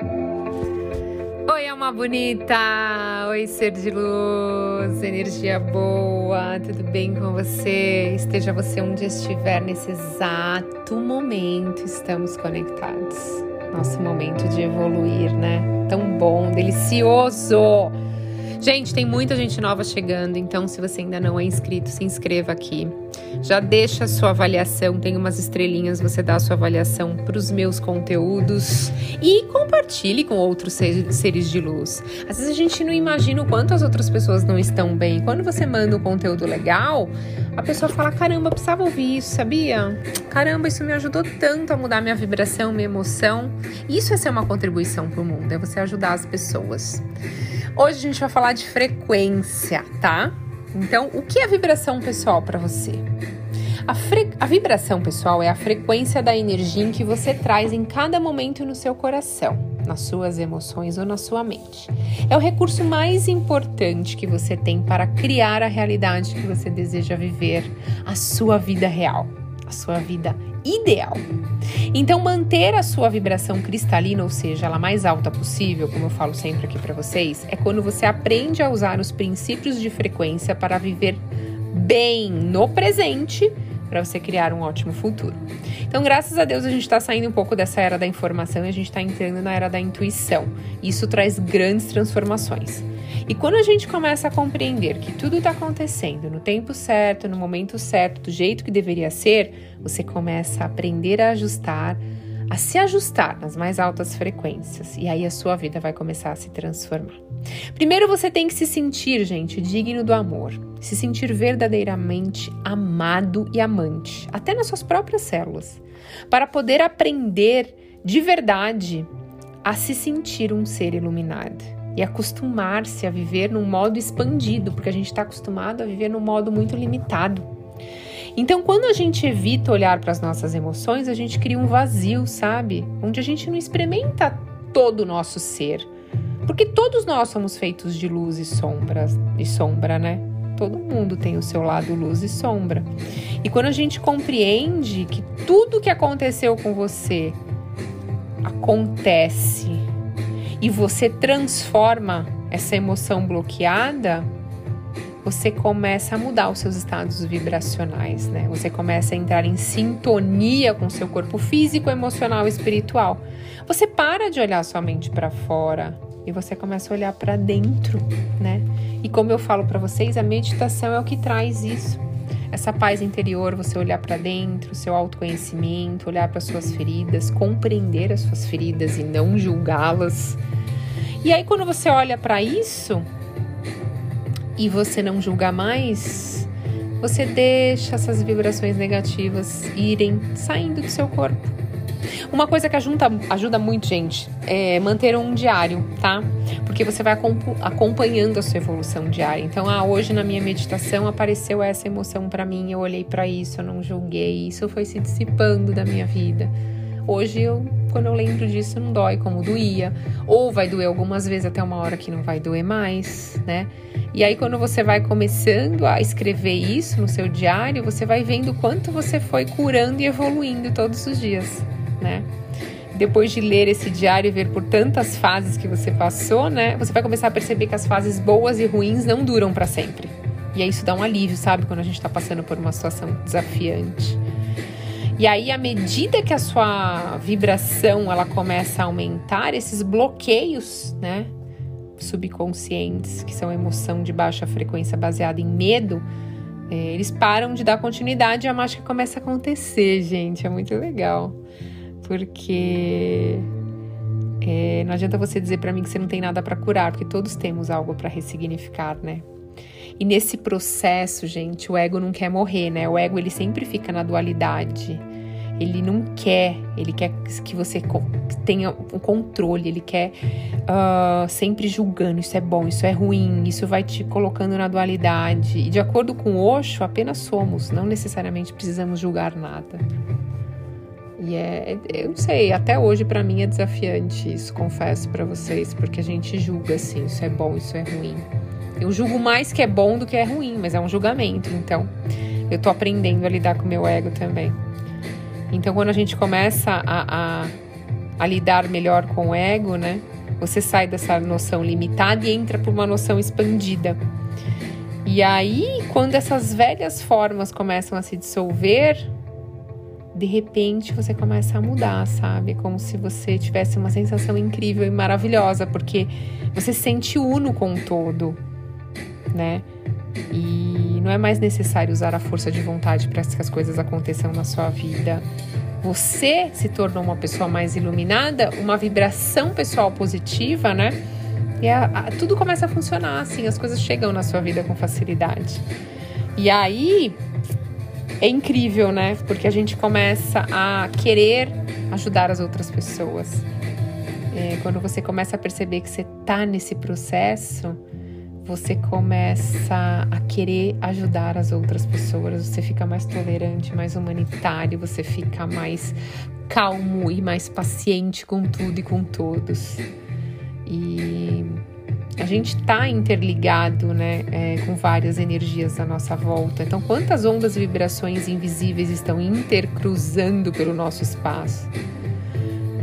Oi, 0.00 1.68
alma 1.68 1.90
bonita! 1.90 3.26
Oi, 3.30 3.48
ser 3.48 3.72
de 3.72 3.90
luz, 3.90 5.02
energia 5.02 5.58
boa, 5.58 6.60
tudo 6.60 6.84
bem 6.84 7.12
com 7.14 7.32
você? 7.32 8.14
Esteja 8.14 8.52
você 8.52 8.80
onde 8.80 9.06
estiver 9.06 9.60
nesse 9.60 9.90
exato 9.90 10.94
momento, 10.94 11.82
estamos 11.84 12.36
conectados. 12.36 13.18
Nosso 13.72 14.00
momento 14.00 14.48
de 14.50 14.62
evoluir, 14.62 15.32
né? 15.34 15.60
Tão 15.88 16.16
bom, 16.16 16.52
delicioso! 16.52 17.90
Gente, 18.60 18.94
tem 18.94 19.04
muita 19.04 19.34
gente 19.34 19.60
nova 19.60 19.82
chegando, 19.82 20.36
então 20.36 20.68
se 20.68 20.80
você 20.80 21.00
ainda 21.00 21.18
não 21.18 21.40
é 21.40 21.44
inscrito, 21.44 21.88
se 21.88 22.04
inscreva 22.04 22.52
aqui. 22.52 22.86
Já 23.42 23.60
deixa 23.60 24.04
a 24.04 24.08
sua 24.08 24.30
avaliação, 24.30 24.98
tem 24.98 25.16
umas 25.16 25.38
estrelinhas, 25.38 26.00
você 26.00 26.22
dá 26.22 26.36
a 26.36 26.40
sua 26.40 26.54
avaliação 26.54 27.16
para 27.16 27.38
os 27.38 27.50
meus 27.50 27.78
conteúdos 27.78 28.90
e 29.22 29.44
compartilhe 29.44 30.24
com 30.24 30.34
outros 30.34 30.72
seres 30.74 31.50
de 31.50 31.60
luz. 31.60 32.02
Às 32.28 32.38
vezes 32.38 32.52
a 32.52 32.54
gente 32.54 32.82
não 32.82 32.92
imagina 32.92 33.42
o 33.42 33.46
quanto 33.46 33.74
as 33.74 33.82
outras 33.82 34.10
pessoas 34.10 34.44
não 34.44 34.58
estão 34.58 34.96
bem. 34.96 35.20
Quando 35.20 35.44
você 35.44 35.64
manda 35.64 35.96
um 35.96 36.00
conteúdo 36.00 36.46
legal, 36.46 37.08
a 37.56 37.62
pessoa 37.62 37.88
fala: 37.88 38.10
caramba, 38.10 38.50
precisava 38.50 38.82
ouvir 38.82 39.18
isso, 39.18 39.34
sabia? 39.34 40.00
Caramba, 40.30 40.68
isso 40.68 40.82
me 40.84 40.92
ajudou 40.92 41.22
tanto 41.38 41.72
a 41.72 41.76
mudar 41.76 42.00
minha 42.00 42.14
vibração, 42.14 42.72
minha 42.72 42.86
emoção. 42.86 43.50
Isso 43.88 44.12
é 44.12 44.16
ser 44.16 44.30
uma 44.30 44.44
contribuição 44.44 45.08
para 45.08 45.20
o 45.20 45.24
mundo, 45.24 45.52
é 45.52 45.58
você 45.58 45.80
ajudar 45.80 46.14
as 46.14 46.26
pessoas. 46.26 47.02
Hoje 47.76 47.98
a 47.98 48.00
gente 48.00 48.20
vai 48.20 48.28
falar 48.28 48.52
de 48.52 48.68
frequência, 48.68 49.84
tá? 50.00 50.32
Então, 50.74 51.10
o 51.14 51.22
que 51.22 51.38
é 51.38 51.46
vibração 51.46 52.00
pessoal 52.00 52.42
para 52.42 52.58
você? 52.58 52.92
A, 53.86 53.94
fre... 53.94 54.30
a, 54.38 54.46
vibração 54.46 55.00
pessoal 55.00 55.42
é 55.42 55.48
a 55.48 55.54
frequência 55.54 56.22
da 56.22 56.36
energia 56.36 56.84
em 56.84 56.92
que 56.92 57.02
você 57.02 57.32
traz 57.32 57.72
em 57.72 57.84
cada 57.84 58.20
momento 58.20 58.64
no 58.66 58.74
seu 58.74 58.94
coração, 58.94 59.58
nas 59.86 60.00
suas 60.00 60.38
emoções 60.38 60.98
ou 60.98 61.06
na 61.06 61.16
sua 61.16 61.42
mente. 61.42 61.88
É 62.28 62.36
o 62.36 62.40
recurso 62.40 62.84
mais 62.84 63.28
importante 63.28 64.16
que 64.16 64.26
você 64.26 64.56
tem 64.56 64.82
para 64.82 65.06
criar 65.06 65.62
a 65.62 65.68
realidade 65.68 66.34
que 66.34 66.46
você 66.46 66.68
deseja 66.68 67.16
viver, 67.16 67.64
a 68.04 68.14
sua 68.14 68.58
vida 68.58 68.86
real, 68.86 69.26
a 69.66 69.70
sua 69.70 69.98
vida 69.98 70.36
ideal. 70.76 71.16
Então, 71.94 72.20
manter 72.20 72.74
a 72.74 72.82
sua 72.82 73.08
vibração 73.08 73.60
cristalina, 73.60 74.22
ou 74.22 74.30
seja, 74.30 74.66
ela 74.66 74.78
mais 74.78 75.04
alta 75.04 75.30
possível, 75.30 75.88
como 75.88 76.06
eu 76.06 76.10
falo 76.10 76.34
sempre 76.34 76.66
aqui 76.66 76.78
para 76.78 76.94
vocês, 76.94 77.46
é 77.48 77.56
quando 77.56 77.82
você 77.82 78.06
aprende 78.06 78.62
a 78.62 78.70
usar 78.70 79.00
os 79.00 79.10
princípios 79.10 79.80
de 79.80 79.90
frequência 79.90 80.54
para 80.54 80.78
viver 80.78 81.16
bem 81.74 82.30
no 82.30 82.68
presente 82.68 83.50
para 83.88 84.04
você 84.04 84.20
criar 84.20 84.52
um 84.52 84.60
ótimo 84.60 84.92
futuro. 84.92 85.34
Então, 85.82 86.02
graças 86.02 86.38
a 86.38 86.44
Deus, 86.44 86.64
a 86.64 86.70
gente 86.70 86.82
está 86.82 87.00
saindo 87.00 87.28
um 87.28 87.32
pouco 87.32 87.56
dessa 87.56 87.80
era 87.80 87.98
da 87.98 88.06
informação 88.06 88.64
e 88.64 88.68
a 88.68 88.72
gente 88.72 88.86
está 88.86 89.00
entrando 89.00 89.42
na 89.42 89.52
era 89.52 89.68
da 89.68 89.80
intuição. 89.80 90.48
Isso 90.82 91.06
traz 91.06 91.38
grandes 91.38 91.86
transformações. 91.86 92.82
E 93.28 93.34
quando 93.34 93.56
a 93.56 93.62
gente 93.62 93.86
começa 93.86 94.28
a 94.28 94.30
compreender 94.30 94.98
que 94.98 95.12
tudo 95.12 95.36
está 95.36 95.50
acontecendo 95.50 96.30
no 96.30 96.40
tempo 96.40 96.72
certo, 96.72 97.28
no 97.28 97.36
momento 97.36 97.78
certo, 97.78 98.22
do 98.22 98.30
jeito 98.30 98.64
que 98.64 98.70
deveria 98.70 99.10
ser, 99.10 99.76
você 99.80 100.02
começa 100.02 100.62
a 100.62 100.66
aprender 100.66 101.20
a 101.20 101.30
ajustar, 101.30 101.98
a 102.50 102.56
se 102.56 102.78
ajustar 102.78 103.38
nas 103.40 103.56
mais 103.56 103.78
altas 103.78 104.14
frequências. 104.14 104.96
E 104.96 105.08
aí 105.08 105.24
a 105.24 105.30
sua 105.30 105.56
vida 105.56 105.80
vai 105.80 105.92
começar 105.92 106.32
a 106.32 106.36
se 106.36 106.50
transformar. 106.50 107.14
Primeiro 107.74 108.08
você 108.08 108.30
tem 108.30 108.48
que 108.48 108.54
se 108.54 108.66
sentir, 108.66 109.24
gente, 109.24 109.60
digno 109.60 110.02
do 110.02 110.12
amor, 110.12 110.52
se 110.80 110.96
sentir 110.96 111.32
verdadeiramente 111.32 112.50
amado 112.64 113.48
e 113.52 113.60
amante, 113.60 114.28
até 114.32 114.54
nas 114.54 114.66
suas 114.66 114.82
próprias 114.82 115.22
células, 115.22 115.80
para 116.30 116.46
poder 116.46 116.80
aprender 116.80 118.00
de 118.04 118.20
verdade 118.20 119.06
a 119.64 119.74
se 119.74 119.94
sentir 119.94 120.52
um 120.52 120.64
ser 120.64 120.94
iluminado 120.94 121.64
e 121.96 122.02
acostumar-se 122.02 123.06
a 123.06 123.10
viver 123.10 123.50
num 123.50 123.64
modo 123.64 123.98
expandido, 123.98 124.72
porque 124.72 124.88
a 124.88 124.92
gente 124.92 125.06
está 125.06 125.22
acostumado 125.22 125.82
a 125.82 125.86
viver 125.86 126.08
num 126.08 126.20
modo 126.20 126.50
muito 126.50 126.76
limitado. 126.76 127.42
Então, 128.36 128.62
quando 128.62 128.84
a 128.84 128.92
gente 128.92 129.26
evita 129.26 129.72
olhar 129.72 129.98
para 130.00 130.12
as 130.12 130.20
nossas 130.20 130.54
emoções, 130.54 131.08
a 131.08 131.14
gente 131.14 131.38
cria 131.38 131.58
um 131.58 131.66
vazio, 131.66 132.26
sabe? 132.26 132.86
Onde 133.02 133.20
a 133.20 133.22
gente 133.22 133.48
não 133.50 133.56
experimenta 133.56 134.38
todo 134.72 135.00
o 135.00 135.06
nosso 135.06 135.38
ser. 135.38 135.86
Porque 136.46 136.64
todos 136.64 137.04
nós 137.04 137.28
somos 137.28 137.56
feitos 137.56 137.94
de 137.94 138.08
luz 138.08 138.38
e 138.38 138.44
sombras 138.44 139.18
e 139.38 139.44
sombra, 139.44 139.98
né? 139.98 140.20
Todo 140.56 140.78
mundo 140.78 141.16
tem 141.16 141.36
o 141.36 141.42
seu 141.42 141.62
lado 141.62 141.94
luz 141.94 142.22
e 142.22 142.28
sombra. 142.28 142.82
E 143.44 143.50
quando 143.50 143.66
a 143.66 143.72
gente 143.72 144.00
compreende 144.00 145.04
que 145.04 145.22
tudo 145.46 145.80
que 145.80 145.90
aconteceu 145.90 146.56
com 146.56 146.74
você 146.74 147.32
acontece 148.42 149.70
e 150.60 150.68
você 150.68 151.08
transforma 151.08 152.26
essa 152.50 152.74
emoção 152.74 153.26
bloqueada, 153.26 154.24
você 155.30 155.50
começa 155.50 156.14
a 156.14 156.18
mudar 156.18 156.48
os 156.48 156.58
seus 156.58 156.74
estados 156.74 157.22
vibracionais, 157.22 158.26
né? 158.28 158.46
Você 158.48 158.70
começa 158.70 159.14
a 159.14 159.16
entrar 159.18 159.44
em 159.44 159.58
sintonia 159.58 160.72
com 160.72 160.88
seu 160.88 161.06
corpo 161.06 161.36
físico, 161.36 161.90
emocional 161.90 162.46
e 162.46 162.48
espiritual. 162.48 163.20
Você 163.66 163.86
para 163.86 164.30
de 164.30 164.40
olhar 164.40 164.64
somente 164.64 165.10
para 165.10 165.30
fora 165.30 166.00
e 166.26 166.32
você 166.32 166.56
começa 166.56 166.92
a 166.92 166.96
olhar 166.96 167.12
para 167.12 167.36
dentro, 167.36 167.98
né? 168.40 168.62
E 169.02 169.08
como 169.10 169.30
eu 169.30 169.38
falo 169.38 169.66
para 169.66 169.78
vocês, 169.78 170.16
a 170.16 170.22
meditação 170.22 170.94
é 170.94 170.98
o 170.98 171.04
que 171.04 171.18
traz 171.18 171.62
isso. 171.62 172.00
Essa 172.50 172.72
paz 172.72 173.02
interior, 173.02 173.54
você 173.54 173.78
olhar 173.78 173.98
para 173.98 174.16
dentro, 174.16 174.74
seu 174.74 174.94
autoconhecimento, 174.94 176.08
olhar 176.08 176.28
para 176.28 176.40
suas 176.40 176.72
feridas, 176.72 177.30
compreender 177.30 178.14
as 178.14 178.20
suas 178.20 178.46
feridas 178.46 178.96
e 178.96 179.04
não 179.04 179.36
julgá-las 179.36 180.38
e 181.24 181.32
aí, 181.32 181.42
quando 181.42 181.64
você 181.64 181.88
olha 181.88 182.16
para 182.16 182.40
isso 182.40 183.02
e 184.58 184.68
você 184.68 185.02
não 185.02 185.22
julga 185.22 185.52
mais, 185.52 186.48
você 187.00 187.24
deixa 187.24 187.94
essas 187.94 188.22
vibrações 188.22 188.76
negativas 188.76 189.64
irem 189.76 190.20
saindo 190.34 190.80
do 190.80 190.90
seu 190.90 191.06
corpo. 191.06 191.58
Uma 192.32 192.46
coisa 192.46 192.68
que 192.68 192.76
ajuda, 192.76 193.10
ajuda 193.30 193.58
muito, 193.58 193.86
gente, 193.86 194.28
é 194.46 194.78
manter 194.80 195.16
um 195.16 195.34
diário, 195.34 195.84
tá? 196.00 196.22
Porque 196.64 196.84
você 196.84 197.02
vai 197.02 197.18
acompanhando 197.60 198.38
a 198.38 198.42
sua 198.42 198.58
evolução 198.58 199.08
diária. 199.08 199.42
Então, 199.42 199.68
ah, 199.68 199.84
hoje 199.84 200.12
na 200.12 200.22
minha 200.22 200.40
meditação 200.40 201.06
apareceu 201.06 201.62
essa 201.62 201.86
emoção 201.86 202.28
para 202.28 202.44
mim, 202.44 202.72
eu 202.72 202.80
olhei 202.80 203.04
para 203.04 203.26
isso, 203.26 203.60
eu 203.60 203.64
não 203.64 203.82
julguei, 203.82 204.48
isso 204.48 204.68
foi 204.68 204.84
se 204.84 204.98
dissipando 204.98 205.72
da 205.72 205.84
minha 205.84 206.06
vida. 206.06 206.48
Hoje, 207.08 207.40
eu, 207.40 207.64
quando 207.90 208.04
eu 208.04 208.12
lembro 208.12 208.46
disso, 208.46 208.78
não 208.78 208.92
dói 208.92 209.16
como 209.16 209.42
doía. 209.42 209.94
Ou 210.26 210.52
vai 210.52 210.68
doer 210.68 210.88
algumas 210.88 211.26
vezes 211.26 211.46
até 211.46 211.62
uma 211.62 211.76
hora 211.76 211.96
que 211.96 212.10
não 212.10 212.22
vai 212.22 212.38
doer 212.38 212.62
mais, 212.62 213.40
né? 213.46 213.66
E 214.12 214.22
aí, 214.22 214.36
quando 214.36 214.58
você 214.58 214.84
vai 214.84 215.00
começando 215.00 215.86
a 215.86 216.02
escrever 216.02 216.52
isso 216.52 217.00
no 217.00 217.08
seu 217.08 217.26
diário, 217.26 217.82
você 217.82 218.04
vai 218.04 218.22
vendo 218.22 218.52
quanto 218.52 218.92
você 218.92 219.18
foi 219.18 219.46
curando 219.46 220.02
e 220.02 220.04
evoluindo 220.04 220.70
todos 220.70 221.06
os 221.06 221.18
dias, 221.18 221.64
né? 221.98 222.22
Depois 222.94 223.32
de 223.32 223.40
ler 223.40 223.68
esse 223.68 223.88
diário 223.88 224.28
e 224.28 224.30
ver 224.30 224.48
por 224.50 224.62
tantas 224.64 225.16
fases 225.16 225.56
que 225.56 225.66
você 225.66 225.90
passou, 225.90 226.50
né? 226.50 226.76
Você 226.76 226.92
vai 226.92 227.02
começar 227.02 227.28
a 227.28 227.30
perceber 227.30 227.68
que 227.68 227.74
as 227.74 227.86
fases 227.86 228.20
boas 228.20 228.60
e 228.60 228.66
ruins 228.66 229.06
não 229.06 229.24
duram 229.24 229.54
para 229.54 229.66
sempre. 229.66 230.10
E 230.54 230.62
aí 230.62 230.68
isso 230.68 230.84
dá 230.84 230.94
um 230.94 231.02
alívio, 231.02 231.38
sabe? 231.38 231.64
Quando 231.64 231.80
a 231.80 231.84
gente 231.84 231.98
tá 231.98 232.08
passando 232.10 232.42
por 232.42 232.58
uma 232.58 232.70
situação 232.70 233.16
desafiante. 233.24 234.18
E 235.18 235.26
aí, 235.26 235.50
à 235.50 235.58
medida 235.58 236.22
que 236.22 236.32
a 236.32 236.38
sua 236.38 237.16
vibração 237.16 238.10
ela 238.10 238.24
começa 238.24 238.82
a 238.82 238.84
aumentar, 238.84 239.52
esses 239.52 239.82
bloqueios, 239.82 240.96
né, 241.00 241.26
subconscientes, 241.96 243.24
que 243.24 243.34
são 243.34 243.50
emoção 243.50 244.04
de 244.04 244.12
baixa 244.12 244.46
frequência 244.46 244.96
baseada 244.96 245.40
em 245.40 245.44
medo, 245.46 246.00
é, 246.70 246.76
eles 246.76 247.10
param 247.10 247.52
de 247.52 247.64
dar 247.64 247.78
continuidade 247.78 248.46
e 248.46 248.48
a 248.48 248.54
mágica 248.54 248.82
começa 248.84 249.18
a 249.18 249.22
acontecer, 249.22 250.02
gente. 250.02 250.46
É 250.46 250.50
muito 250.50 250.72
legal. 250.76 251.34
Porque 252.06 253.40
é, 254.40 254.84
não 254.84 254.92
adianta 254.92 255.18
você 255.18 255.40
dizer 255.40 255.58
para 255.58 255.72
mim 255.72 255.82
que 255.82 255.88
você 255.88 255.98
não 255.98 256.06
tem 256.06 256.20
nada 256.20 256.42
para 256.42 256.54
curar, 256.54 256.92
porque 256.92 257.04
todos 257.04 257.34
temos 257.34 257.70
algo 257.70 257.94
para 257.94 258.08
ressignificar, 258.08 258.96
né? 259.02 259.20
E 259.98 260.04
nesse 260.04 260.36
processo, 260.36 261.26
gente, 261.26 261.72
o 261.72 261.76
ego 261.76 261.98
não 261.98 262.12
quer 262.12 262.28
morrer, 262.28 262.70
né? 262.70 262.88
O 262.88 262.96
ego 262.96 263.18
ele 263.18 263.30
sempre 263.30 263.64
fica 263.64 263.90
na 263.90 264.04
dualidade. 264.04 265.00
Ele 265.60 265.82
não 265.82 266.02
quer, 266.14 266.56
ele 266.76 266.92
quer 266.92 267.10
que 267.44 267.56
você 267.56 267.82
tenha 268.44 268.70
o 268.70 269.00
controle, 269.00 269.68
ele 269.68 269.80
quer 269.80 270.12
uh, 270.62 271.28
sempre 271.28 271.66
julgando: 271.68 272.20
isso 272.20 272.36
é 272.36 272.40
bom, 272.40 272.68
isso 272.68 272.86
é 272.86 272.92
ruim, 272.92 273.44
isso 273.44 273.66
vai 273.66 273.82
te 273.82 274.04
colocando 274.04 274.56
na 274.56 274.68
dualidade. 274.68 275.58
E 275.58 275.68
de 275.68 275.80
acordo 275.80 276.14
com 276.14 276.36
o 276.36 276.46
Osho, 276.46 276.84
apenas 276.84 277.18
somos, 277.18 277.70
não 277.70 277.84
necessariamente 277.84 278.52
precisamos 278.52 279.00
julgar 279.00 279.34
nada. 279.34 279.78
E 281.20 281.34
é, 281.34 281.76
é 281.92 282.04
eu 282.04 282.10
não 282.10 282.16
sei, 282.16 282.52
até 282.52 282.78
hoje 282.78 283.04
para 283.04 283.24
mim 283.24 283.42
é 283.42 283.46
desafiante 283.46 284.32
isso, 284.32 284.54
confesso 284.54 285.08
para 285.08 285.24
vocês, 285.24 285.74
porque 285.74 286.00
a 286.00 286.04
gente 286.04 286.38
julga 286.38 286.76
assim: 286.76 287.06
isso 287.06 287.24
é 287.24 287.28
bom, 287.28 287.56
isso 287.56 287.76
é 287.76 287.82
ruim. 287.82 288.14
Eu 288.80 288.92
julgo 288.92 289.18
mais 289.18 289.52
que 289.52 289.60
é 289.60 289.66
bom 289.66 289.98
do 289.98 290.06
que 290.06 290.16
é 290.16 290.22
ruim, 290.22 290.56
mas 290.56 290.72
é 290.72 290.80
um 290.80 290.88
julgamento, 290.88 291.50
então 291.50 291.88
eu 292.50 292.58
tô 292.58 292.70
aprendendo 292.70 293.26
a 293.26 293.28
lidar 293.28 293.56
com 293.56 293.64
o 293.64 293.68
meu 293.68 293.86
ego 293.86 294.10
também. 294.12 294.52
Então, 295.52 295.74
quando 295.74 295.88
a 295.88 295.92
gente 295.92 296.16
começa 296.16 296.82
a, 296.86 297.42
a, 297.42 297.46
a 298.18 298.26
lidar 298.26 298.68
melhor 298.68 299.06
com 299.06 299.28
o 299.28 299.34
ego, 299.34 299.76
né? 299.76 300.00
Você 300.40 300.60
sai 300.60 300.86
dessa 300.86 301.18
noção 301.18 301.64
limitada 301.64 302.26
e 302.26 302.32
entra 302.32 302.58
para 302.58 302.70
uma 302.70 302.86
noção 302.86 303.18
expandida. 303.18 303.96
E 305.06 305.22
aí, 305.22 305.84
quando 305.88 306.14
essas 306.14 306.52
velhas 306.52 307.00
formas 307.00 307.50
começam 307.50 307.96
a 307.96 308.02
se 308.02 308.16
dissolver, 308.16 309.10
de 310.14 310.26
repente 310.26 310.92
você 310.92 311.14
começa 311.14 311.56
a 311.58 311.62
mudar, 311.62 312.06
sabe? 312.06 312.54
Como 312.54 312.78
se 312.78 312.96
você 312.96 313.38
tivesse 313.38 313.78
uma 313.78 313.88
sensação 313.88 314.36
incrível 314.36 314.84
e 314.84 314.90
maravilhosa, 314.90 315.66
porque 315.66 316.06
você 316.52 316.72
se 316.72 316.80
sente 316.80 317.18
uno 317.18 317.54
com 317.54 317.74
o 317.74 317.80
todo, 317.80 318.36
né? 319.34 319.62
E 320.32 321.00
não 321.02 321.10
é 321.10 321.18
mais 321.18 321.38
necessário 321.38 321.92
usar 321.92 322.14
a 322.14 322.18
força 322.18 322.50
de 322.50 322.60
vontade 322.60 323.08
para 323.08 323.22
que 323.22 323.40
as 323.40 323.48
coisas 323.48 323.78
aconteçam 323.78 324.32
na 324.32 324.44
sua 324.44 324.68
vida. 324.68 325.22
Você 325.82 326.50
se 326.52 326.68
tornou 326.68 327.02
uma 327.02 327.16
pessoa 327.16 327.48
mais 327.48 327.76
iluminada, 327.76 328.50
uma 328.60 328.76
vibração 328.76 329.50
pessoal 329.50 329.90
positiva, 329.92 330.74
né? 330.74 330.90
E 331.62 331.68
a, 331.68 331.84
a, 331.84 332.02
tudo 332.10 332.36
começa 332.36 332.66
a 332.66 332.68
funcionar 332.68 333.20
assim, 333.20 333.46
as 333.46 333.58
coisas 333.58 333.80
chegam 333.80 334.12
na 334.12 334.22
sua 334.22 334.40
vida 334.40 334.62
com 334.62 334.74
facilidade. 334.74 335.60
E 336.36 336.50
aí 336.50 337.14
é 338.20 338.28
incrível, 338.28 338.92
né? 338.92 339.16
Porque 339.26 339.46
a 339.46 339.50
gente 339.50 339.76
começa 339.76 340.46
a 340.50 340.88
querer 340.88 341.48
ajudar 341.90 342.30
as 342.30 342.40
outras 342.40 342.70
pessoas. 342.70 343.42
É, 344.36 344.58
quando 344.62 344.80
você 344.80 345.02
começa 345.02 345.36
a 345.36 345.38
perceber 345.38 345.80
que 345.80 345.90
você 345.90 346.04
tá 346.24 346.44
nesse 346.46 346.74
processo, 346.74 347.76
você 348.48 348.76
começa 348.76 350.08
a 350.10 350.20
querer 350.20 350.74
ajudar 350.80 351.36
as 351.36 351.52
outras 351.52 351.84
pessoas, 351.84 352.46
você 352.46 352.62
fica 352.62 352.86
mais 352.86 353.04
tolerante, 353.04 353.76
mais 353.76 353.94
humanitário, 353.94 354.78
você 354.78 355.04
fica 355.04 355.46
mais 355.46 355.94
calmo 356.48 357.10
e 357.10 357.20
mais 357.20 357.46
paciente 357.46 358.24
com 358.24 358.42
tudo 358.44 358.80
e 358.80 358.82
com 358.82 359.04
todos. 359.04 359.76
E 360.66 361.44
a 362.18 362.24
gente 362.24 362.56
está 362.56 362.88
interligado 362.88 363.92
né, 363.92 364.24
é, 364.32 364.56
com 364.64 364.74
várias 364.74 365.18
energias 365.18 365.78
à 365.78 365.84
nossa 365.84 366.16
volta. 366.16 366.62
Então, 366.62 366.80
quantas 366.80 367.26
ondas 367.26 367.54
e 367.54 367.60
vibrações 367.60 368.28
invisíveis 368.28 368.88
estão 368.88 369.20
intercruzando 369.20 370.50
pelo 370.50 370.72
nosso 370.72 371.02
espaço? 371.02 371.68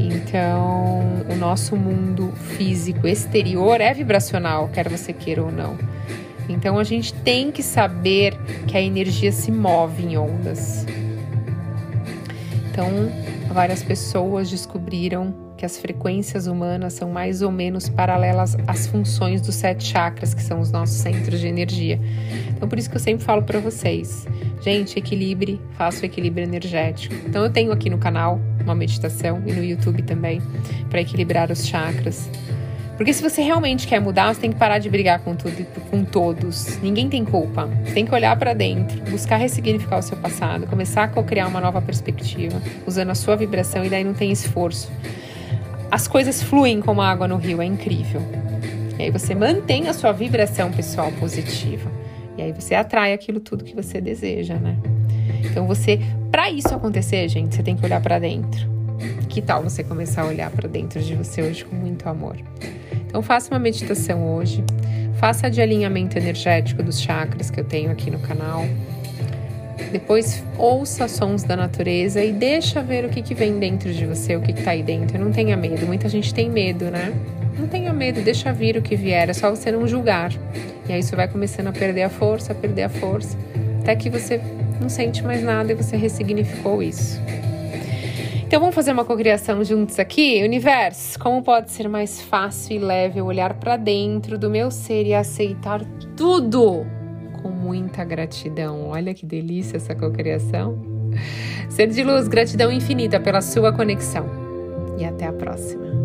Então, 0.08 1.24
o 1.30 1.36
nosso 1.36 1.76
mundo 1.76 2.32
físico 2.58 3.08
exterior 3.08 3.82
é 3.82 3.94
vibracional, 3.94 4.70
quer 4.70 4.88
você 4.88 5.12
queira 5.12 5.44
ou 5.44 5.52
não. 5.52 5.78
Então, 6.48 6.78
a 6.78 6.84
gente 6.84 7.14
tem 7.14 7.52
que 7.52 7.64
saber 7.64 8.38
que 8.68 8.78
a 8.78 8.82
energia 8.82 9.32
se 9.32 9.52
move 9.52 10.04
em 10.04 10.18
ondas. 10.18 10.86
Então, 12.70 12.88
várias 13.52 13.82
pessoas 13.82 14.50
descobriram 14.50 15.34
que 15.58 15.66
as 15.66 15.78
frequências 15.78 16.46
humanas 16.48 16.94
são 16.94 17.10
mais 17.10 17.42
ou 17.42 17.52
menos 17.52 17.88
paralelas 17.88 18.58
às 18.68 18.86
funções 18.86 19.42
dos 19.42 19.56
sete 19.56 19.86
chakras, 19.86 20.34
que 20.34 20.44
são 20.44 20.60
os 20.60 20.72
nossos 20.72 20.98
centros 20.98 21.40
de 21.40 21.48
energia. 21.48 22.00
Então, 22.50 22.68
por 22.68 22.78
isso 22.78 22.90
que 22.90 22.98
eu 22.98 23.02
sempre 23.02 23.24
falo 23.24 23.42
para 23.42 23.60
vocês, 23.60 24.28
gente, 24.62 25.00
equilibre, 25.00 25.60
faça 25.78 26.04
o 26.04 26.06
equilíbrio 26.06 26.44
energético. 26.44 27.16
Então, 27.26 27.44
eu 27.44 27.50
tenho 27.50 27.72
aqui 27.72 27.90
no 27.90 27.98
canal 27.98 28.40
uma 28.66 28.76
meditação 28.76 29.42
e 29.46 29.54
no 29.54 29.64
YouTube 29.64 30.02
também 30.04 30.42
para 30.90 31.00
equilibrar 31.00 31.52
os 31.52 31.66
chakras. 31.66 32.30
Porque 32.98 33.14
se 33.14 33.22
você 33.22 33.42
realmente 33.42 33.88
quer 33.88 34.00
mudar, 34.00 34.34
você 34.34 34.42
tem 34.42 34.52
que 34.52 34.58
parar 34.58 34.80
de 34.80 34.90
brigar 34.90 35.20
com 35.20 35.36
tudo 35.36 35.66
com 35.90 36.04
todos. 36.04 36.80
Ninguém 36.82 37.10
tem 37.10 37.26
culpa. 37.26 37.70
Você 37.84 37.94
tem 37.94 38.06
que 38.06 38.14
olhar 38.14 38.38
para 38.38 38.54
dentro, 38.54 39.02
buscar 39.10 39.38
ressignificar 39.38 40.00
o 40.00 40.02
seu 40.02 40.18
passado, 40.18 40.66
começar 40.66 41.04
a 41.04 41.08
co-criar 41.08 41.48
uma 41.48 41.60
nova 41.60 41.82
perspectiva, 41.82 42.62
usando 42.88 43.10
a 43.10 43.16
sua 43.16 43.36
vibração 43.36 43.84
e 43.84 43.90
daí 43.90 44.04
não 44.04 44.14
tem 44.14 44.32
esforço 44.32 44.90
as 45.96 46.08
coisas 46.08 46.42
fluem 46.42 46.82
como 46.82 47.02
água 47.02 47.28
no 47.28 47.38
rio, 47.38 47.62
é 47.62 47.66
incrível. 47.66 48.22
E 48.98 49.04
aí 49.04 49.12
você 49.12 49.36
mantém 49.36 49.88
a 49.88 49.94
sua 49.94 50.12
vibração 50.12 50.72
pessoal 50.72 51.12
positiva. 51.14 51.92
E 52.38 52.42
aí 52.42 52.52
você 52.52 52.76
atrai 52.76 53.14
aquilo 53.14 53.40
tudo 53.40 53.64
que 53.64 53.76
você 53.76 54.02
deseja, 54.02 54.56
né? 54.56 54.78
Então 55.46 55.66
você, 55.66 56.00
para 56.32 56.50
isso 56.52 56.74
acontecer, 56.74 57.28
gente, 57.30 57.56
você 57.56 57.64
tem 57.64 57.76
que 57.76 57.86
olhar 57.86 58.02
para 58.02 58.20
dentro. 58.20 58.68
Que 59.30 59.42
tal 59.42 59.64
você 59.64 59.84
começar 59.84 60.24
a 60.24 60.26
olhar 60.26 60.50
para 60.50 60.68
dentro 60.68 61.02
de 61.02 61.16
você 61.16 61.42
hoje 61.42 61.66
com 61.66 61.76
muito 61.76 62.08
amor? 62.08 62.38
Então 63.08 63.22
faça 63.22 63.54
uma 63.54 63.60
meditação 63.60 64.36
hoje, 64.36 64.64
faça 65.20 65.50
de 65.50 65.62
alinhamento 65.62 66.18
energético 66.18 66.84
dos 66.84 67.00
chakras 67.00 67.50
que 67.50 67.60
eu 67.60 67.64
tenho 67.64 67.92
aqui 67.92 68.10
no 68.10 68.20
canal. 68.20 68.66
Depois 69.92 70.44
ouça 70.58 71.08
sons 71.08 71.44
da 71.44 71.56
natureza 71.56 72.24
e 72.24 72.32
deixa 72.32 72.82
ver 72.82 73.06
o 73.06 73.10
que, 73.10 73.22
que 73.22 73.34
vem 73.34 73.60
dentro 73.60 73.94
de 73.94 74.06
você, 74.06 74.36
o 74.36 74.42
que, 74.42 74.52
está 74.52 74.72
aí 74.72 74.84
dentro. 74.84 75.18
Não 75.18 75.32
tenha 75.32 75.56
medo. 75.56 75.86
Muita 75.86 76.10
gente 76.10 76.34
tem 76.34 76.50
medo, 76.50 76.86
né? 76.86 77.14
Não 77.58 77.68
tenha 77.68 77.94
medo, 77.94 78.22
deixa 78.22 78.52
vir 78.52 78.76
o 78.76 78.82
que 78.82 78.96
vier, 78.98 79.30
é 79.30 79.34
só 79.34 79.50
você 79.50 79.72
não 79.72 79.88
julgar. 79.88 80.32
E 80.90 80.94
aí 80.94 81.02
você 81.02 81.16
vai 81.16 81.28
começando 81.28 81.68
a 81.68 81.72
perder 81.72 82.04
a 82.04 82.10
força, 82.10 82.52
a 82.52 82.56
perder 82.56 82.84
a 82.84 82.90
força, 82.90 83.38
até 83.86 83.96
que 83.96 84.10
você 84.10 84.42
não 84.82 84.90
sente 84.90 85.24
mais 85.24 85.44
nada 85.44 85.72
e 85.72 85.76
você 85.76 85.96
ressignificou 85.96 86.82
isso. 86.82 87.22
Então 88.48 88.60
vamos 88.60 88.74
fazer 88.74 88.92
uma 88.92 89.06
cocriação 89.06 89.64
juntos 89.64 90.00
aqui? 90.00 90.42
Universo, 90.44 91.20
como 91.20 91.44
pode 91.44 91.70
ser 91.70 91.88
mais 91.88 92.20
fácil 92.20 92.78
e 92.78 92.80
leve 92.80 93.22
olhar 93.22 93.54
para 93.54 93.78
dentro 93.78 94.40
do 94.40 94.50
meu 94.50 94.72
ser 94.72 95.06
e 95.06 95.14
aceitar 95.14 95.86
tudo 96.18 96.84
com 97.44 97.50
muita 97.50 98.04
gratidão. 98.04 98.88
Olha 98.88 99.14
que 99.14 99.24
delícia 99.24 99.78
essa 99.78 99.94
cocriação. 99.94 100.82
Ser 101.70 101.86
de 101.86 102.04
luz, 102.04 102.28
gratidão 102.28 102.72
infinita 102.72 103.20
pela 103.20 103.40
sua 103.40 103.72
conexão. 103.72 104.26
E 104.98 105.06
até 105.06 105.28
a 105.28 105.34
próxima. 105.34 106.05